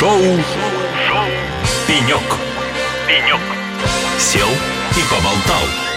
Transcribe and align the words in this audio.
Шоу. 0.00 0.18
«Пенек». 1.86 2.22
«Пенек». 3.06 3.40
Сел 4.18 4.48
и 4.96 5.02
поболтал. 5.10 5.89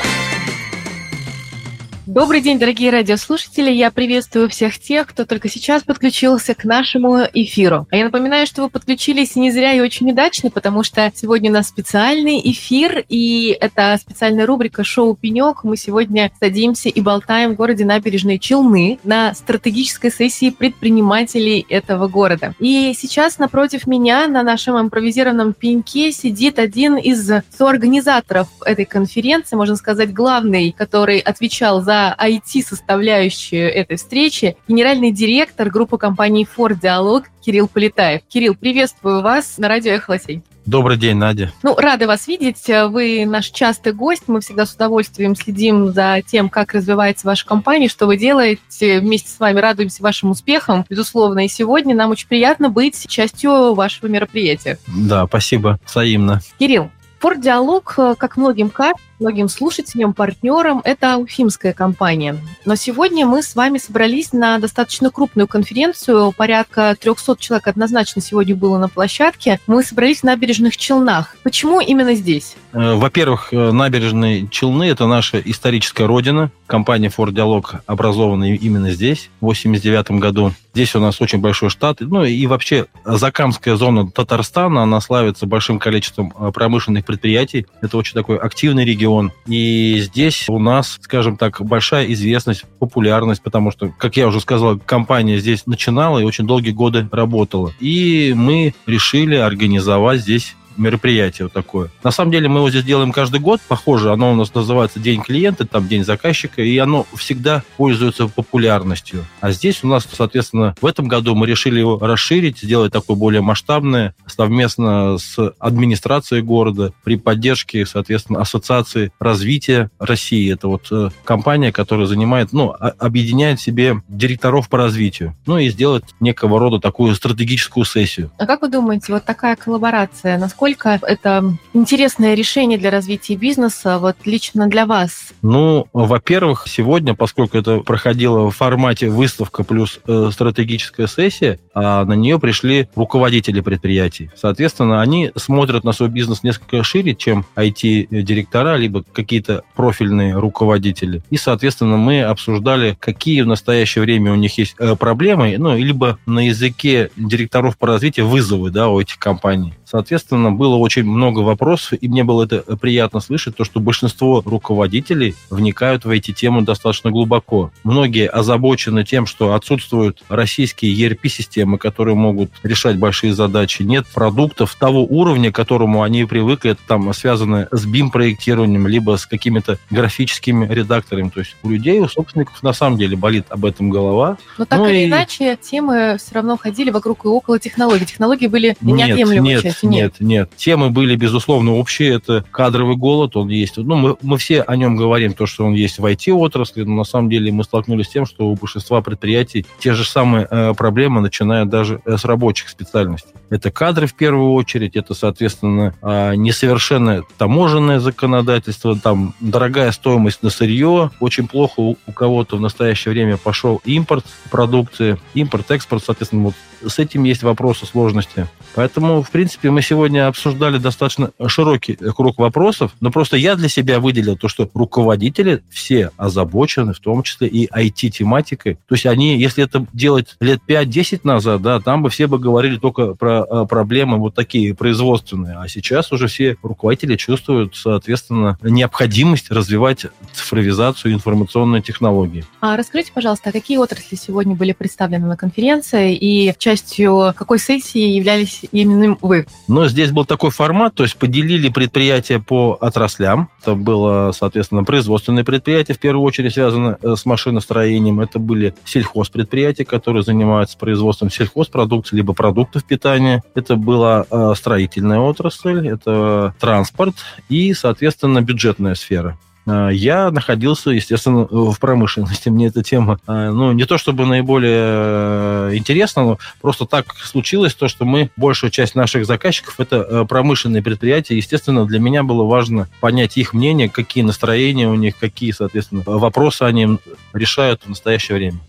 Добрый 2.05 2.41
день, 2.41 2.59
дорогие 2.59 2.91
радиослушатели. 2.91 3.71
Я 3.71 3.89
приветствую 3.89 4.49
всех 4.49 4.77
тех, 4.77 5.07
кто 5.07 5.23
только 5.23 5.47
сейчас 5.47 5.83
подключился 5.83 6.53
к 6.53 6.65
нашему 6.65 7.19
эфиру. 7.33 7.87
А 7.91 7.95
я 7.95 8.03
напоминаю, 8.03 8.45
что 8.45 8.63
вы 8.63 8.69
подключились 8.69 9.37
не 9.37 9.51
зря 9.51 9.71
и 9.71 9.79
очень 9.79 10.11
удачно, 10.11 10.51
потому 10.51 10.83
что 10.83 11.09
сегодня 11.15 11.49
у 11.49 11.53
нас 11.53 11.69
специальный 11.69 12.41
эфир, 12.43 13.05
и 13.07 13.57
это 13.57 13.97
специальная 14.01 14.45
рубрика 14.45 14.83
«Шоу 14.83 15.15
Пенек». 15.15 15.63
Мы 15.63 15.77
сегодня 15.77 16.29
садимся 16.41 16.89
и 16.89 16.99
болтаем 16.99 17.53
в 17.53 17.55
городе 17.55 17.85
Набережные 17.85 18.37
Челны 18.37 18.99
на 19.05 19.33
стратегической 19.33 20.11
сессии 20.11 20.49
предпринимателей 20.49 21.65
этого 21.69 22.09
города. 22.09 22.53
И 22.59 22.93
сейчас 22.97 23.39
напротив 23.39 23.87
меня 23.87 24.27
на 24.27 24.43
нашем 24.43 24.77
импровизированном 24.77 25.53
пеньке 25.53 26.11
сидит 26.11 26.59
один 26.59 26.97
из 26.97 27.31
соорганизаторов 27.57 28.49
этой 28.65 28.83
конференции, 28.83 29.55
можно 29.55 29.77
сказать, 29.77 30.11
главный, 30.11 30.73
который 30.77 31.19
отвечал 31.19 31.81
за 31.81 31.92
IT-составляющую 32.19 33.71
этой 33.71 33.97
встречи 33.97 34.57
генеральный 34.67 35.11
директор 35.11 35.69
группы 35.69 35.97
компании 35.97 36.47
Ford 36.57 36.79
Диалог 36.81 37.25
Кирилл 37.45 37.67
Полетаев. 37.67 38.21
Кирилл, 38.27 38.55
приветствую 38.55 39.21
вас 39.21 39.57
на 39.57 39.67
радио 39.67 39.93
Эхолосей. 39.93 40.43
Добрый 40.65 40.95
день, 40.95 41.17
Надя. 41.17 41.51
Ну, 41.61 41.75
рады 41.75 42.07
вас 42.07 42.25
видеть. 42.25 42.63
Вы 42.67 43.25
наш 43.25 43.47
частый 43.47 43.91
гость. 43.91 44.23
Мы 44.27 44.39
всегда 44.39 44.65
с 44.65 44.73
удовольствием 44.73 45.35
следим 45.35 45.91
за 45.91 46.21
тем, 46.25 46.47
как 46.49 46.73
развивается 46.73 47.27
ваша 47.27 47.45
компания, 47.45 47.89
что 47.89 48.07
вы 48.07 48.15
делаете. 48.15 49.01
Вместе 49.01 49.29
с 49.29 49.39
вами 49.39 49.59
радуемся 49.59 50.01
вашим 50.01 50.31
успехам, 50.31 50.85
безусловно. 50.89 51.43
И 51.43 51.49
сегодня 51.49 51.93
нам 51.93 52.11
очень 52.11 52.29
приятно 52.29 52.69
быть 52.69 53.07
частью 53.09 53.73
вашего 53.73 54.07
мероприятия. 54.07 54.79
Да, 54.87 55.27
спасибо. 55.27 55.79
Взаимно. 55.85 56.39
Кирилл, 56.57 56.89
Форд 57.23 57.39
Диалог, 57.39 57.95
как 58.17 58.35
многим 58.35 58.69
кажется, 58.69 59.01
многим 59.23 59.47
слушателям, 59.47 60.13
партнерам, 60.13 60.81
это 60.83 61.15
уфимская 61.15 61.71
компания. 61.71 62.35
Но 62.65 62.75
сегодня 62.75 63.25
мы 63.25 63.41
с 63.41 63.55
вами 63.55 63.77
собрались 63.77 64.33
на 64.33 64.59
достаточно 64.59 65.09
крупную 65.09 65.47
конференцию. 65.47 66.33
Порядка 66.35 66.97
300 66.99 67.37
человек 67.39 67.67
однозначно 67.69 68.21
сегодня 68.21 68.57
было 68.57 68.77
на 68.77 68.89
площадке. 68.89 69.61
Мы 69.67 69.83
собрались 69.83 70.19
в 70.19 70.23
набережных 70.23 70.75
Челнах. 70.75 71.37
Почему 71.43 71.79
именно 71.79 72.13
здесь? 72.15 72.57
Э, 72.73 72.95
во-первых, 72.95 73.53
э, 73.53 73.71
набережные 73.71 74.49
Челны– 74.49 74.83
это 74.89 75.07
наша 75.07 75.39
историческая 75.39 76.05
родина. 76.05 76.51
Компания 76.67 77.07
Ford 77.07 77.31
Dialog 77.31 77.79
образована 77.85 78.53
именно 78.53 78.91
здесь, 78.91 79.29
в 79.39 79.45
1989 79.45 80.19
году. 80.19 80.51
Здесь 80.73 80.95
у 80.95 80.99
нас 80.99 81.21
очень 81.21 81.39
большой 81.39 81.69
штат. 81.69 81.97
Ну 81.99 82.23
и 82.23 82.47
вообще 82.47 82.87
Закамская 83.05 83.75
зона 83.75 84.09
Татарстана, 84.09 84.83
она 84.83 85.01
славится 85.01 85.45
большим 85.45 85.77
количеством 85.77 86.33
э, 86.37 86.51
промышленных 86.51 87.05
предприятий. 87.05 87.67
Это 87.81 87.97
очень 87.97 88.13
такой 88.13 88.37
активный 88.37 88.83
регион. 88.83 89.31
И 89.45 89.99
здесь 89.99 90.45
у 90.49 90.57
нас, 90.57 90.97
скажем 91.01 91.37
так, 91.37 91.61
большая 91.61 92.11
известность, 92.13 92.65
популярность, 92.79 93.43
потому 93.43 93.71
что, 93.71 93.89
как 93.89 94.17
я 94.17 94.27
уже 94.27 94.39
сказал, 94.39 94.79
компания 94.79 95.37
здесь 95.37 95.67
начинала 95.67 96.17
и 96.17 96.23
очень 96.23 96.47
долгие 96.47 96.71
годы 96.71 97.07
работала. 97.11 97.71
И 97.79 98.33
мы 98.35 98.73
решили 98.87 99.35
организовать 99.35 100.21
здесь 100.21 100.55
мероприятие 100.77 101.45
вот 101.45 101.53
такое. 101.53 101.89
На 102.03 102.11
самом 102.11 102.31
деле 102.31 102.49
мы 102.49 102.59
его 102.59 102.69
здесь 102.69 102.83
делаем 102.83 103.11
каждый 103.11 103.39
год, 103.39 103.61
похоже, 103.67 104.11
оно 104.11 104.31
у 104.31 104.35
нас 104.35 104.53
называется 104.53 104.99
День 104.99 105.21
клиента, 105.21 105.65
там 105.65 105.87
День 105.87 106.03
заказчика, 106.03 106.61
и 106.61 106.77
оно 106.77 107.05
всегда 107.15 107.63
пользуется 107.77 108.27
популярностью. 108.27 109.25
А 109.41 109.51
здесь 109.51 109.83
у 109.83 109.87
нас, 109.87 110.07
соответственно, 110.11 110.75
в 110.81 110.85
этом 110.85 111.07
году 111.07 111.35
мы 111.35 111.47
решили 111.47 111.79
его 111.79 111.99
расширить, 111.99 112.59
сделать 112.59 112.91
такое 112.91 113.15
более 113.15 113.41
масштабное, 113.41 114.15
совместно 114.27 115.17
с 115.17 115.53
администрацией 115.59 116.41
города, 116.41 116.93
при 117.03 117.17
поддержке, 117.17 117.85
соответственно, 117.85 118.41
Ассоциации 118.41 119.11
развития 119.19 119.89
России. 119.99 120.51
Это 120.53 120.67
вот 120.67 120.87
э, 120.91 121.09
компания, 121.23 121.71
которая 121.71 122.07
занимает, 122.07 122.53
ну, 122.53 122.69
объединяет 122.71 123.59
в 123.59 123.63
себе 123.63 124.01
директоров 124.07 124.69
по 124.69 124.77
развитию. 124.77 125.35
Ну 125.45 125.57
и 125.57 125.69
сделать 125.69 126.03
некого 126.19 126.59
рода 126.59 126.79
такую 126.79 127.15
стратегическую 127.15 127.85
сессию. 127.85 128.31
А 128.37 128.45
как 128.45 128.61
вы 128.61 128.69
думаете, 128.69 129.13
вот 129.13 129.25
такая 129.25 129.55
коллаборация, 129.55 130.37
насколько 130.37 130.62
насколько 130.63 130.97
это 131.05 131.57
интересное 131.73 132.35
решение 132.35 132.77
для 132.77 132.89
развития 132.89 133.35
бизнеса, 133.35 133.99
вот 133.99 134.15
лично 134.23 134.67
для 134.67 134.85
вас? 134.85 135.33
Ну, 135.41 135.87
во-первых, 135.91 136.67
сегодня, 136.69 137.15
поскольку 137.15 137.57
это 137.57 137.79
проходило 137.79 138.49
в 138.49 138.55
формате 138.55 139.09
выставка 139.09 139.65
плюс 139.65 139.99
э, 140.07 140.29
стратегическая 140.31 141.07
сессия, 141.07 141.59
а 141.73 142.05
на 142.05 142.13
нее 142.13 142.39
пришли 142.39 142.87
руководители 142.95 143.59
предприятий. 143.59 144.31
Соответственно, 144.37 145.01
они 145.01 145.31
смотрят 145.35 145.83
на 145.83 145.91
свой 145.91 146.07
бизнес 146.07 146.43
несколько 146.43 146.81
шире, 146.83 147.13
чем 147.13 147.45
IT-директора, 147.57 148.77
либо 148.77 149.03
какие-то 149.03 149.63
профильные 149.75 150.35
руководители. 150.35 151.21
И, 151.29 151.35
соответственно, 151.35 151.97
мы 151.97 152.21
обсуждали, 152.21 152.95
какие 152.97 153.41
в 153.41 153.47
настоящее 153.47 154.03
время 154.03 154.31
у 154.31 154.35
них 154.35 154.57
есть 154.57 154.75
э, 154.79 154.95
проблемы, 154.95 155.55
ну, 155.57 155.75
либо 155.75 156.19
на 156.25 156.47
языке 156.47 157.09
директоров 157.17 157.77
по 157.77 157.87
развитию 157.87 158.29
вызовы 158.29 158.69
да, 158.69 158.87
у 158.87 159.01
этих 159.01 159.19
компаний. 159.19 159.73
Соответственно, 159.83 160.52
было 160.53 160.75
очень 160.75 161.03
много 161.03 161.39
вопросов, 161.39 161.93
и 161.99 162.07
мне 162.07 162.23
было 162.23 162.43
это 162.43 162.61
приятно 162.77 163.19
слышать, 163.19 163.55
то, 163.55 163.63
что 163.63 163.79
большинство 163.79 164.41
руководителей 164.45 165.35
вникают 165.49 166.05
в 166.05 166.09
эти 166.09 166.31
темы 166.31 166.61
достаточно 166.61 167.11
глубоко. 167.11 167.71
Многие 167.83 168.27
озабочены 168.27 169.03
тем, 169.03 169.25
что 169.25 169.53
отсутствуют 169.53 170.23
российские 170.29 170.93
ERP-системы, 170.95 171.77
которые 171.77 172.15
могут 172.15 172.51
решать 172.63 172.97
большие 172.97 173.33
задачи. 173.33 173.83
Нет 173.83 174.05
продуктов 174.13 174.75
того 174.75 175.05
уровня, 175.05 175.51
к 175.51 175.55
которому 175.55 176.03
они 176.03 176.25
привыкли, 176.25 176.71
это 176.71 176.81
там 176.87 177.13
связано 177.13 177.67
с 177.71 177.85
BIM-проектированием, 177.85 178.87
либо 178.87 179.17
с 179.17 179.25
какими-то 179.25 179.77
графическими 179.89 180.71
редакторами. 180.71 181.29
То 181.29 181.39
есть 181.39 181.55
у 181.63 181.69
людей, 181.69 181.99
у 181.99 182.07
собственников 182.07 182.61
на 182.63 182.73
самом 182.73 182.97
деле 182.97 183.15
болит 183.15 183.45
об 183.49 183.65
этом 183.65 183.89
голова. 183.89 184.37
Но 184.57 184.65
так 184.65 184.79
ну 184.79 184.87
или 184.87 184.99
и... 184.99 185.05
иначе, 185.05 185.57
темы 185.61 186.17
все 186.17 186.35
равно 186.35 186.57
ходили 186.57 186.89
вокруг 186.89 187.25
и 187.25 187.27
около 187.27 187.59
технологий. 187.59 188.05
Технологии 188.05 188.47
были 188.47 188.75
неотъемлемой 188.81 189.53
нет, 189.53 189.61
частью 189.63 189.89
нет, 189.89 190.15
нет. 190.19 190.42
Темы 190.55 190.89
были, 190.89 191.15
безусловно, 191.15 191.73
общие. 191.73 192.15
Это 192.15 192.43
кадровый 192.51 192.95
голод, 192.95 193.35
он 193.35 193.49
есть. 193.49 193.77
Ну, 193.77 193.95
мы, 193.95 194.17
мы 194.21 194.37
все 194.37 194.61
о 194.61 194.75
нем 194.75 194.95
говорим, 194.95 195.33
то, 195.33 195.45
что 195.45 195.65
он 195.65 195.73
есть 195.73 195.99
в 195.99 196.05
IT-отрасли, 196.05 196.83
но 196.83 196.95
на 196.95 197.03
самом 197.03 197.29
деле 197.29 197.51
мы 197.51 197.63
столкнулись 197.63 198.07
с 198.07 198.09
тем, 198.09 198.25
что 198.25 198.47
у 198.47 198.55
большинства 198.55 199.01
предприятий 199.01 199.65
те 199.79 199.93
же 199.93 200.03
самые 200.03 200.47
э, 200.49 200.73
проблемы, 200.73 201.21
начиная 201.21 201.65
даже 201.65 202.01
э, 202.05 202.17
с 202.17 202.25
рабочих 202.25 202.69
специальностей. 202.69 203.31
Это 203.53 203.69
кадры 203.69 204.07
в 204.07 204.15
первую 204.15 204.53
очередь, 204.53 204.95
это, 204.95 205.13
соответственно, 205.13 205.93
э, 206.01 206.33
несовершенное 206.33 207.23
таможенное 207.37 207.99
законодательство, 207.99 208.97
там 208.97 209.35
дорогая 209.39 209.91
стоимость 209.91 210.41
на 210.41 210.49
сырье, 210.49 211.11
очень 211.19 211.47
плохо 211.47 211.79
у, 211.79 211.95
кого-то 212.15 212.57
в 212.57 212.61
настоящее 212.61 213.11
время 213.11 213.37
пошел 213.37 213.79
импорт 213.85 214.25
продукции, 214.49 215.19
импорт-экспорт, 215.35 216.03
соответственно, 216.03 216.45
вот 216.45 216.55
с 216.89 216.99
этим 216.99 217.23
есть 217.23 217.43
вопросы, 217.43 217.85
сложности. 217.85 218.47
Поэтому, 218.75 219.21
в 219.21 219.29
принципе, 219.29 219.69
мы 219.69 219.81
сегодня 219.81 220.27
обсуждали 220.27 220.77
достаточно 220.77 221.31
широкий 221.47 221.95
круг 221.95 222.39
вопросов, 222.39 222.91
но 222.99 223.11
просто 223.11 223.37
я 223.37 223.55
для 223.55 223.69
себя 223.69 223.99
выделил 223.99 224.35
то, 224.35 224.47
что 224.47 224.69
руководители 224.73 225.63
все 225.69 226.11
озабочены, 226.17 226.93
в 226.93 226.99
том 226.99 227.23
числе 227.23 227.47
и 227.47 227.69
IT-тематикой. 227.71 228.75
То 228.87 228.95
есть 228.95 229.05
они, 229.05 229.37
если 229.37 229.63
это 229.63 229.85
делать 229.93 230.35
лет 230.39 230.59
5-10 230.67 231.21
назад, 231.23 231.61
да, 231.61 231.79
там 231.79 232.03
бы 232.03 232.09
все 232.09 232.27
бы 232.27 232.39
говорили 232.39 232.77
только 232.77 233.13
про 233.13 233.42
э, 233.49 233.65
проблемы 233.67 234.17
вот 234.17 234.35
такие 234.35 234.73
производственные, 234.73 235.57
а 235.57 235.67
сейчас 235.67 236.11
уже 236.11 236.27
все 236.27 236.57
руководители 236.61 237.15
чувствуют, 237.15 237.75
соответственно, 237.75 238.57
необходимость 238.61 239.51
развивать 239.51 240.05
цифровизацию 240.33 241.13
информационной 241.13 241.81
технологии. 241.81 242.45
А 242.61 242.77
расскажите, 242.77 243.11
пожалуйста, 243.13 243.49
а 243.49 243.51
какие 243.51 243.77
отрасли 243.77 244.15
сегодня 244.15 244.55
были 244.55 244.73
представлены 244.73 245.27
на 245.27 245.37
конференции 245.37 246.15
и 246.15 246.53
частью 246.57 247.33
какой 247.35 247.59
сессии 247.59 247.99
являлись 247.99 248.61
именно 248.71 249.17
вы? 249.21 249.47
Ну, 249.67 249.85
здесь 249.87 250.11
был 250.11 250.25
такой 250.25 250.51
формат, 250.51 250.95
то 250.95 251.03
есть 251.03 251.17
поделили 251.17 251.69
предприятия 251.69 252.39
по 252.39 252.77
отраслям. 252.79 253.49
Это 253.61 253.75
было, 253.75 254.31
соответственно, 254.31 254.83
производственные 254.83 255.43
предприятия, 255.43 255.93
в 255.93 255.99
первую 255.99 256.23
очередь 256.23 256.53
связаны 256.53 256.97
э, 257.01 257.15
с 257.17 257.25
машиностроением. 257.25 258.19
Это 258.19 258.39
были 258.39 258.75
сельхозпредприятия, 258.85 259.85
которые 259.85 260.23
занимаются 260.23 260.77
производством 260.77 261.29
сельхозпродукции, 261.29 262.17
либо 262.17 262.33
продуктов 262.33 262.83
питания. 262.83 263.32
Это 263.55 263.75
была 263.75 264.25
э, 264.29 264.53
строительная 264.55 265.19
отрасль, 265.19 265.87
это 265.87 266.53
транспорт 266.59 267.15
и, 267.49 267.73
соответственно, 267.73 268.41
бюджетная 268.41 268.95
сфера. 268.95 269.37
А, 269.65 269.89
я 269.89 270.29
находился, 270.31 270.91
естественно, 270.91 271.47
в 271.49 271.77
промышленности. 271.79 272.49
Мне 272.49 272.67
эта 272.67 272.83
тема, 272.83 273.19
а, 273.25 273.51
ну, 273.51 273.71
не 273.71 273.85
то 273.85 273.97
чтобы 273.97 274.25
наиболее 274.25 274.73
э, 274.75 275.71
интересна, 275.73 276.23
но 276.23 276.39
просто 276.61 276.85
так 276.85 277.15
случилось, 277.15 277.73
то, 277.73 277.87
что 277.87 278.05
мы, 278.05 278.29
большая 278.35 278.71
часть 278.71 278.95
наших 278.95 279.25
заказчиков, 279.25 279.79
это 279.79 279.97
э, 279.97 280.25
промышленные 280.27 280.83
предприятия. 280.83 281.37
Естественно, 281.37 281.85
для 281.85 281.99
меня 281.99 282.23
было 282.23 282.43
важно 282.43 282.89
понять 282.99 283.37
их 283.37 283.53
мнение, 283.53 283.89
какие 283.89 284.23
настроения 284.23 284.89
у 284.89 284.95
них, 284.95 285.17
какие, 285.17 285.51
соответственно, 285.51 286.03
вопросы 286.05 286.63
они 286.63 286.97
решают 287.33 287.83
в 287.83 287.89
настоящее 287.89 288.37
время. 288.37 288.59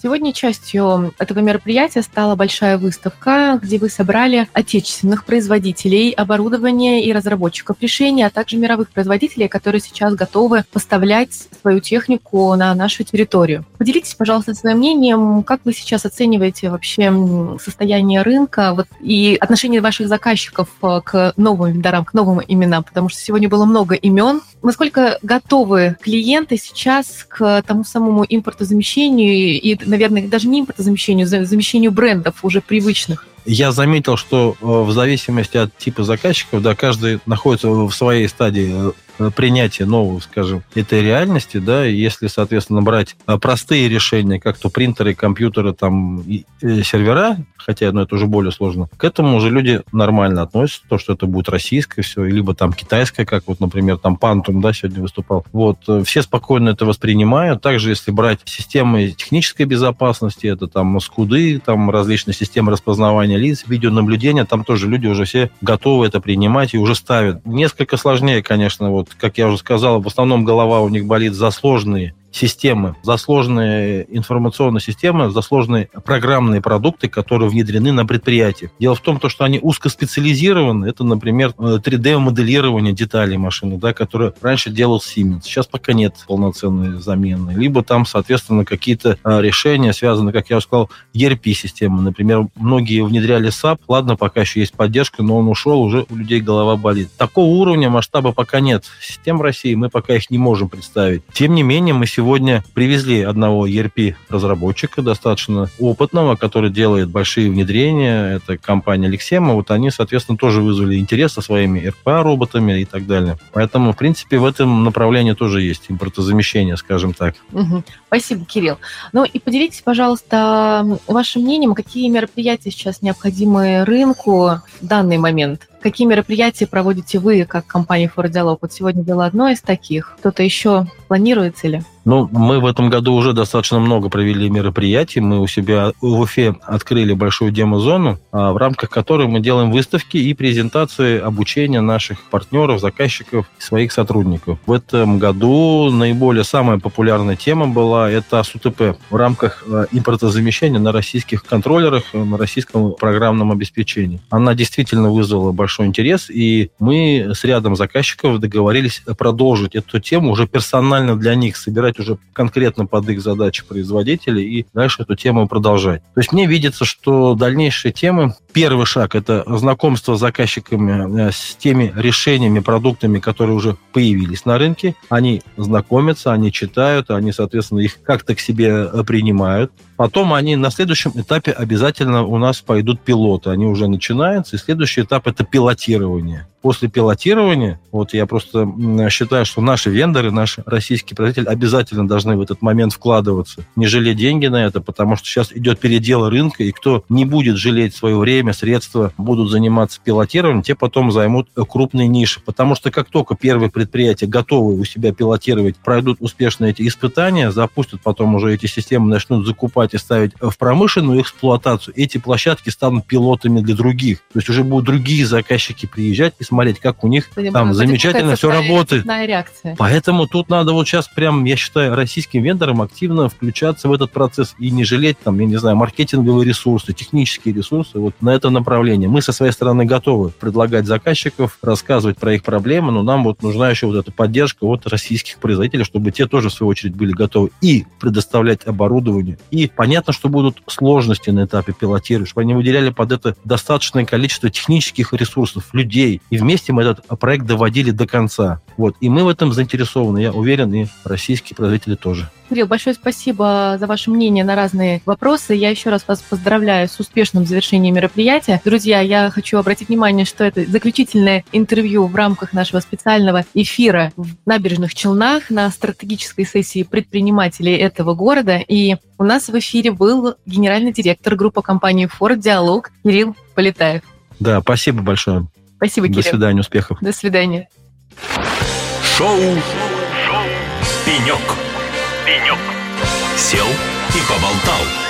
Сегодня 0.00 0.32
частью 0.32 1.14
этого 1.18 1.40
мероприятия 1.40 2.02
стала 2.02 2.36
большая 2.36 2.78
выставка, 2.78 3.58
где 3.60 3.78
вы 3.78 3.88
собрали 3.88 4.48
отечественных 4.52 5.24
производителей 5.24 6.10
оборудования 6.10 7.04
и 7.04 7.12
разработчиков 7.12 7.76
решений, 7.80 8.22
а 8.22 8.30
также 8.30 8.56
мировых 8.56 8.90
производителей, 8.90 9.48
которые 9.48 9.80
сейчас 9.80 10.14
готовы 10.14 10.64
поставлять 10.72 11.48
свою 11.60 11.80
технику 11.80 12.54
на 12.54 12.74
нашу 12.74 13.04
территорию. 13.04 13.64
Поделитесь, 13.78 14.14
пожалуйста, 14.14 14.54
своим 14.54 14.78
мнением, 14.78 15.42
как 15.42 15.60
вы 15.64 15.72
сейчас 15.72 16.04
оцениваете 16.04 16.70
вообще 16.70 17.12
состояние 17.62 18.22
рынка 18.22 18.74
вот, 18.74 18.86
и 19.00 19.36
отношение 19.40 19.80
ваших 19.80 20.08
заказчиков 20.08 20.68
э, 20.82 21.00
к 21.04 21.32
новым 21.36 21.72
вендорам, 21.72 22.04
к 22.04 22.14
новым 22.14 22.40
именам, 22.46 22.84
потому 22.84 23.08
что 23.08 23.20
сегодня 23.20 23.48
было 23.48 23.64
много 23.64 23.94
имен. 23.94 24.40
Насколько 24.62 25.18
готовы 25.22 25.96
клиенты 26.00 26.56
сейчас 26.56 27.26
к 27.28 27.62
тому 27.66 27.84
самому 27.84 28.24
импортозамещению 28.28 29.31
и, 29.34 29.78
наверное, 29.84 30.28
даже 30.28 30.48
не 30.48 30.60
импортозамещению, 30.60 31.26
замещению 31.26 31.92
брендов 31.92 32.36
уже 32.44 32.60
привычных? 32.60 33.26
Я 33.44 33.72
заметил, 33.72 34.16
что 34.16 34.56
э, 34.60 34.64
в 34.64 34.92
зависимости 34.92 35.56
от 35.56 35.76
типа 35.76 36.04
заказчиков, 36.04 36.62
да, 36.62 36.76
каждый 36.76 37.18
находится 37.26 37.68
в 37.68 37.90
своей 37.90 38.28
стадии 38.28 38.92
э, 39.18 39.22
Э, 39.22 39.30
принятия 39.34 39.84
нового, 39.84 40.20
скажем, 40.20 40.62
этой 40.74 41.02
реальности, 41.02 41.58
да, 41.58 41.84
если, 41.84 42.26
соответственно, 42.26 42.82
брать 42.82 43.16
э, 43.26 43.36
простые 43.38 43.88
решения, 43.88 44.40
как 44.40 44.58
то 44.58 44.68
принтеры, 44.70 45.14
компьютеры, 45.14 45.72
там, 45.72 46.20
и, 46.22 46.44
и 46.60 46.82
сервера, 46.82 47.36
хотя, 47.56 47.92
ну, 47.92 48.02
это 48.02 48.14
уже 48.14 48.26
более 48.26 48.52
сложно, 48.52 48.88
к 48.96 49.04
этому 49.04 49.36
уже 49.36 49.50
люди 49.50 49.82
нормально 49.92 50.42
относятся, 50.42 50.82
то, 50.88 50.98
что 50.98 51.12
это 51.12 51.26
будет 51.26 51.48
российское 51.48 52.02
все, 52.02 52.24
либо 52.24 52.54
там 52.54 52.72
китайское, 52.72 53.26
как 53.26 53.44
вот, 53.46 53.60
например, 53.60 53.98
там 53.98 54.16
Пантум, 54.16 54.60
да, 54.60 54.72
сегодня 54.72 55.02
выступал. 55.02 55.44
Вот, 55.52 55.78
э, 55.88 56.02
все 56.04 56.22
спокойно 56.22 56.70
это 56.70 56.84
воспринимают. 56.84 57.62
Также, 57.62 57.90
если 57.90 58.10
брать 58.10 58.40
системы 58.44 59.10
технической 59.10 59.66
безопасности, 59.66 60.46
это 60.46 60.66
там 60.66 60.98
скуды, 61.00 61.60
там 61.64 61.90
различные 61.90 62.34
системы 62.34 62.72
распознавания 62.72 63.36
лиц, 63.36 63.64
видеонаблюдения, 63.66 64.44
там 64.44 64.64
тоже 64.64 64.88
люди 64.88 65.06
уже 65.06 65.24
все 65.24 65.50
готовы 65.60 66.06
это 66.06 66.20
принимать 66.20 66.74
и 66.74 66.78
уже 66.78 66.94
ставят. 66.94 67.44
Несколько 67.44 67.96
сложнее, 67.96 68.42
конечно, 68.42 68.90
вот 68.90 69.01
как 69.18 69.38
я 69.38 69.48
уже 69.48 69.58
сказал, 69.58 70.00
в 70.00 70.06
основном 70.06 70.44
голова 70.44 70.80
у 70.80 70.88
них 70.88 71.06
болит 71.06 71.34
за 71.34 71.50
сложные 71.50 72.14
системы, 72.32 72.96
за 73.02 73.16
сложные 73.16 74.06
информационные 74.08 74.80
системы, 74.80 75.30
за 75.30 75.42
сложные 75.42 75.88
программные 76.04 76.60
продукты, 76.60 77.08
которые 77.08 77.48
внедрены 77.50 77.92
на 77.92 78.06
предприятиях. 78.06 78.70
Дело 78.80 78.94
в 78.94 79.00
том, 79.00 79.20
что 79.28 79.44
они 79.44 79.60
узкоспециализированы. 79.62 80.86
Это, 80.86 81.04
например, 81.04 81.50
3D-моделирование 81.50 82.92
деталей 82.92 83.36
машины, 83.36 83.78
да, 83.78 83.92
которое 83.92 84.32
раньше 84.40 84.70
делал 84.70 84.98
Siemens. 84.98 85.42
Сейчас 85.44 85.66
пока 85.66 85.92
нет 85.92 86.16
полноценной 86.26 87.00
замены. 87.00 87.52
Либо 87.52 87.84
там, 87.84 88.06
соответственно, 88.06 88.64
какие-то 88.64 89.18
а, 89.22 89.40
решения 89.40 89.92
связаны, 89.92 90.32
как 90.32 90.50
я 90.50 90.56
уже 90.56 90.66
сказал, 90.66 90.90
ERP-системы. 91.14 92.00
Например, 92.00 92.46
многие 92.56 93.04
внедряли 93.04 93.50
SAP. 93.50 93.80
Ладно, 93.88 94.16
пока 94.16 94.40
еще 94.40 94.60
есть 94.60 94.72
поддержка, 94.72 95.22
но 95.22 95.36
он 95.38 95.48
ушел, 95.48 95.80
уже 95.80 96.06
у 96.08 96.16
людей 96.16 96.40
голова 96.40 96.76
болит. 96.76 97.10
Такого 97.16 97.46
уровня 97.46 97.90
масштаба 97.90 98.32
пока 98.32 98.60
нет. 98.60 98.84
Систем 99.00 99.42
России 99.42 99.74
мы 99.74 99.90
пока 99.90 100.14
их 100.14 100.30
не 100.30 100.38
можем 100.38 100.68
представить. 100.68 101.22
Тем 101.32 101.54
не 101.54 101.62
менее, 101.62 101.94
мы 101.94 102.06
сегодня 102.06 102.21
сегодня 102.22 102.62
привезли 102.72 103.22
одного 103.22 103.66
ERP-разработчика, 103.66 105.02
достаточно 105.02 105.68
опытного, 105.80 106.36
который 106.36 106.70
делает 106.70 107.08
большие 107.08 107.50
внедрения. 107.50 108.36
Это 108.36 108.56
компания 108.56 109.08
Лексема. 109.08 109.54
Вот 109.54 109.72
они, 109.72 109.90
соответственно, 109.90 110.38
тоже 110.38 110.62
вызвали 110.62 110.98
интерес 110.98 111.32
со 111.32 111.40
своими 111.40 111.80
RPA-роботами 111.80 112.80
и 112.80 112.84
так 112.84 113.08
далее. 113.08 113.38
Поэтому, 113.52 113.92
в 113.92 113.96
принципе, 113.96 114.38
в 114.38 114.44
этом 114.44 114.84
направлении 114.84 115.32
тоже 115.32 115.62
есть 115.62 115.86
импортозамещение, 115.88 116.76
скажем 116.76 117.12
так. 117.12 117.34
Угу. 117.50 117.82
Спасибо, 118.06 118.44
Кирилл. 118.44 118.78
Ну 119.12 119.24
и 119.24 119.40
поделитесь, 119.40 119.80
пожалуйста, 119.80 120.86
вашим 121.08 121.42
мнением, 121.42 121.74
какие 121.74 122.08
мероприятия 122.08 122.70
сейчас 122.70 123.02
необходимы 123.02 123.84
рынку 123.84 124.60
в 124.80 124.86
данный 124.86 125.18
момент? 125.18 125.68
Какие 125.82 126.06
мероприятия 126.06 126.68
проводите 126.68 127.18
вы, 127.18 127.44
как 127.44 127.66
компания 127.66 128.08
Dialog? 128.16 128.58
Вот 128.60 128.72
сегодня 128.72 129.02
было 129.02 129.26
одно 129.26 129.48
из 129.48 129.60
таких. 129.60 130.14
Кто-то 130.18 130.44
еще 130.44 130.86
планируется 131.08 131.66
ли? 131.66 131.82
Ну, 132.04 132.28
мы 132.32 132.60
в 132.60 132.66
этом 132.66 132.90
году 132.90 133.14
уже 133.14 133.32
достаточно 133.32 133.78
много 133.78 134.08
провели 134.08 134.50
мероприятий. 134.50 135.20
Мы 135.20 135.40
у 135.40 135.46
себя 135.46 135.92
в 136.00 136.20
Уфе 136.20 136.56
открыли 136.62 137.12
большую 137.12 137.52
демо-зону, 137.52 138.18
а, 138.32 138.52
в 138.52 138.56
рамках 138.56 138.90
которой 138.90 139.28
мы 139.28 139.40
делаем 139.40 139.70
выставки 139.70 140.16
и 140.16 140.34
презентации 140.34 141.20
обучения 141.20 141.80
наших 141.80 142.20
партнеров, 142.24 142.80
заказчиков, 142.80 143.46
своих 143.58 143.92
сотрудников. 143.92 144.58
В 144.66 144.72
этом 144.72 145.18
году 145.18 145.90
наиболее 145.90 146.44
самая 146.44 146.78
популярная 146.78 147.36
тема 147.36 147.68
была 147.68 148.10
это 148.10 148.42
СУТП 148.42 148.98
в 149.10 149.16
рамках 149.16 149.62
а, 149.68 149.86
импортозамещения 149.92 150.80
на 150.80 150.90
российских 150.90 151.44
контроллерах, 151.44 152.02
на 152.12 152.36
российском 152.36 152.94
программном 152.94 153.52
обеспечении. 153.52 154.20
Она 154.30 154.54
действительно 154.54 155.10
вызвала 155.10 155.52
большой 155.52 155.71
интерес, 155.80 156.28
и 156.30 156.70
мы 156.78 157.32
с 157.34 157.44
рядом 157.44 157.76
заказчиков 157.76 158.38
договорились 158.38 159.02
продолжить 159.16 159.74
эту 159.74 160.00
тему 160.00 160.30
уже 160.30 160.46
персонально 160.46 161.16
для 161.16 161.34
них, 161.34 161.56
собирать 161.56 161.98
уже 161.98 162.18
конкретно 162.32 162.86
под 162.86 163.08
их 163.08 163.20
задачи 163.20 163.64
производителей 163.64 164.44
и 164.44 164.66
дальше 164.74 165.02
эту 165.02 165.16
тему 165.16 165.48
продолжать. 165.48 166.02
То 166.14 166.20
есть 166.20 166.32
мне 166.32 166.46
видится, 166.46 166.84
что 166.84 167.34
дальнейшие 167.34 167.92
темы, 167.92 168.34
первый 168.52 168.86
шаг– 168.86 169.14
это 169.16 169.44
знакомство 169.46 170.16
с 170.16 170.20
заказчиками 170.20 171.28
э, 171.28 171.32
с 171.32 171.56
теми 171.56 171.92
решениями, 171.96 172.60
продуктами, 172.60 173.18
которые 173.18 173.56
уже 173.56 173.76
появились 173.92 174.44
на 174.44 174.58
рынке. 174.58 174.94
Они 175.08 175.42
знакомятся, 175.56 176.32
они 176.32 176.52
читают, 176.52 177.10
они, 177.10 177.32
соответственно, 177.32 177.80
их 177.80 178.02
как-то 178.02 178.34
к 178.34 178.40
себе 178.40 178.88
э, 178.92 179.04
принимают. 179.04 179.72
Потом 179.96 180.34
они 180.34 180.56
на 180.56 180.70
следующем 180.70 181.12
этапе 181.14 181.52
обязательно 181.52 182.24
у 182.24 182.38
нас 182.38 182.60
пойдут 182.60 183.00
пилоты. 183.00 183.50
Они 183.50 183.66
уже 183.66 183.88
начинаются. 183.88 184.56
И 184.56 184.58
следующий 184.58 185.02
этап– 185.02 185.26
это 185.28 185.44
пилотирование 185.62 186.48
после 186.62 186.88
пилотирования, 186.88 187.80
вот 187.90 188.14
я 188.14 188.24
просто 188.26 188.66
считаю, 189.10 189.44
что 189.44 189.60
наши 189.60 189.90
вендоры, 189.90 190.30
наши 190.30 190.62
российские 190.64 191.16
производители 191.16 191.52
обязательно 191.52 192.08
должны 192.08 192.36
в 192.36 192.40
этот 192.40 192.62
момент 192.62 192.92
вкладываться, 192.92 193.66
не 193.76 193.86
жалеть 193.86 194.16
деньги 194.16 194.46
на 194.46 194.64
это, 194.64 194.80
потому 194.80 195.16
что 195.16 195.26
сейчас 195.26 195.52
идет 195.52 195.80
передел 195.80 196.28
рынка, 196.28 196.62
и 196.64 196.72
кто 196.72 197.04
не 197.08 197.24
будет 197.24 197.56
жалеть 197.56 197.94
свое 197.94 198.16
время, 198.16 198.52
средства, 198.52 199.12
будут 199.18 199.50
заниматься 199.50 200.00
пилотированием, 200.02 200.62
те 200.62 200.74
потом 200.74 201.10
займут 201.10 201.48
крупные 201.68 202.08
ниши. 202.08 202.40
Потому 202.40 202.74
что 202.74 202.90
как 202.90 203.08
только 203.08 203.34
первые 203.34 203.70
предприятия 203.70 204.26
готовы 204.26 204.78
у 204.78 204.84
себя 204.84 205.12
пилотировать, 205.12 205.76
пройдут 205.76 206.18
успешно 206.20 206.66
эти 206.66 206.86
испытания, 206.86 207.50
запустят 207.50 208.00
потом 208.02 208.34
уже 208.36 208.54
эти 208.54 208.66
системы, 208.66 209.08
начнут 209.08 209.46
закупать 209.46 209.94
и 209.94 209.98
ставить 209.98 210.32
в 210.40 210.56
промышленную 210.56 211.20
эксплуатацию, 211.20 211.94
эти 211.96 212.18
площадки 212.18 212.70
станут 212.70 213.06
пилотами 213.06 213.60
для 213.60 213.74
других. 213.74 214.18
То 214.32 214.38
есть 214.38 214.48
уже 214.48 214.62
будут 214.62 214.86
другие 214.86 215.26
заказчики 215.26 215.86
приезжать 215.86 216.34
и 216.38 216.44
смотреть, 216.52 216.80
как 216.80 217.02
у 217.02 217.08
них 217.08 217.30
Кстати, 217.30 217.50
там 217.50 217.72
замечательно 217.72 218.36
все 218.36 218.50
работает. 218.50 219.06
Реакция. 219.06 219.74
Поэтому 219.78 220.26
тут 220.26 220.50
надо 220.50 220.74
вот 220.74 220.86
сейчас 220.86 221.08
прям, 221.08 221.44
я 221.44 221.56
считаю, 221.56 221.94
российским 221.94 222.42
вендорам 222.42 222.82
активно 222.82 223.30
включаться 223.30 223.88
в 223.88 223.92
этот 223.92 224.10
процесс 224.12 224.54
и 224.58 224.70
не 224.70 224.84
жалеть 224.84 225.18
там, 225.18 225.38
я 225.40 225.46
не 225.46 225.56
знаю, 225.56 225.76
маркетинговые 225.76 226.46
ресурсы, 226.46 226.92
технические 226.92 227.54
ресурсы 227.54 227.98
вот 227.98 228.14
на 228.20 228.34
это 228.34 228.50
направление. 228.50 229.08
Мы 229.08 229.22
со 229.22 229.32
своей 229.32 229.52
стороны 229.52 229.86
готовы 229.86 230.28
предлагать 230.28 230.86
заказчиков, 230.86 231.56
рассказывать 231.62 232.18
про 232.18 232.34
их 232.34 232.42
проблемы, 232.42 232.92
но 232.92 233.02
нам 233.02 233.24
вот 233.24 233.42
нужна 233.42 233.70
еще 233.70 233.86
вот 233.86 233.96
эта 233.96 234.12
поддержка 234.12 234.64
от 234.64 234.86
российских 234.86 235.38
производителей, 235.38 235.84
чтобы 235.84 236.10
те 236.10 236.26
тоже, 236.26 236.50
в 236.50 236.52
свою 236.52 236.68
очередь, 236.68 236.94
были 236.94 237.12
готовы 237.12 237.50
и 237.62 237.86
предоставлять 237.98 238.66
оборудование. 238.66 239.38
И 239.50 239.70
понятно, 239.74 240.12
что 240.12 240.28
будут 240.28 240.62
сложности 240.66 241.30
на 241.30 241.46
этапе 241.46 241.72
пилотирования, 241.72 242.26
чтобы 242.26 242.42
они 242.42 242.54
выделяли 242.54 242.90
под 242.90 243.12
это 243.12 243.36
достаточное 243.44 244.04
количество 244.04 244.50
технических 244.50 245.12
ресурсов, 245.14 245.72
людей, 245.72 246.20
и 246.30 246.36
вместе 246.42 246.72
мы 246.72 246.82
этот 246.82 247.06
проект 247.18 247.46
доводили 247.46 247.90
до 247.90 248.06
конца. 248.06 248.60
Вот. 248.76 248.96
И 249.00 249.08
мы 249.08 249.24
в 249.24 249.28
этом 249.28 249.52
заинтересованы, 249.52 250.18
я 250.18 250.32
уверен, 250.32 250.72
и 250.74 250.86
российские 251.04 251.56
производители 251.56 251.94
тоже. 251.94 252.28
Кирилл, 252.48 252.66
большое 252.66 252.94
спасибо 252.94 253.76
за 253.80 253.86
ваше 253.86 254.10
мнение 254.10 254.44
на 254.44 254.54
разные 254.54 255.00
вопросы. 255.06 255.54
Я 255.54 255.70
еще 255.70 255.88
раз 255.88 256.06
вас 256.06 256.20
поздравляю 256.20 256.86
с 256.88 257.00
успешным 257.00 257.46
завершением 257.46 257.94
мероприятия. 257.94 258.60
Друзья, 258.62 259.00
я 259.00 259.30
хочу 259.30 259.56
обратить 259.56 259.88
внимание, 259.88 260.26
что 260.26 260.44
это 260.44 260.64
заключительное 260.66 261.44
интервью 261.52 262.06
в 262.06 262.14
рамках 262.14 262.52
нашего 262.52 262.80
специального 262.80 263.46
эфира 263.54 264.12
в 264.16 264.28
набережных 264.44 264.94
Челнах 264.94 265.48
на 265.48 265.70
стратегической 265.70 266.44
сессии 266.44 266.82
предпринимателей 266.82 267.76
этого 267.76 268.14
города. 268.14 268.58
И 268.58 268.96
у 269.16 269.24
нас 269.24 269.48
в 269.48 269.58
эфире 269.58 269.92
был 269.92 270.34
генеральный 270.44 270.92
директор 270.92 271.36
группы 271.36 271.62
компании 271.62 272.06
Ford 272.06 272.36
Диалог 272.36 272.90
Кирилл 273.02 273.34
Полетаев. 273.54 274.02
Да, 274.40 274.60
спасибо 274.60 275.02
большое. 275.02 275.46
Спасибо, 275.82 276.06
Кирилл. 276.06 276.22
До 276.22 276.28
свидания, 276.28 276.60
успехов. 276.60 276.98
До 277.00 277.12
свидания. 277.12 277.68
Шоу. 279.02 279.36
Шоу. 279.36 280.44
Пенек. 281.04 281.40
Пенек. 282.24 282.58
Сел 283.36 283.66
и 283.66 284.20
поболтал. 284.28 285.01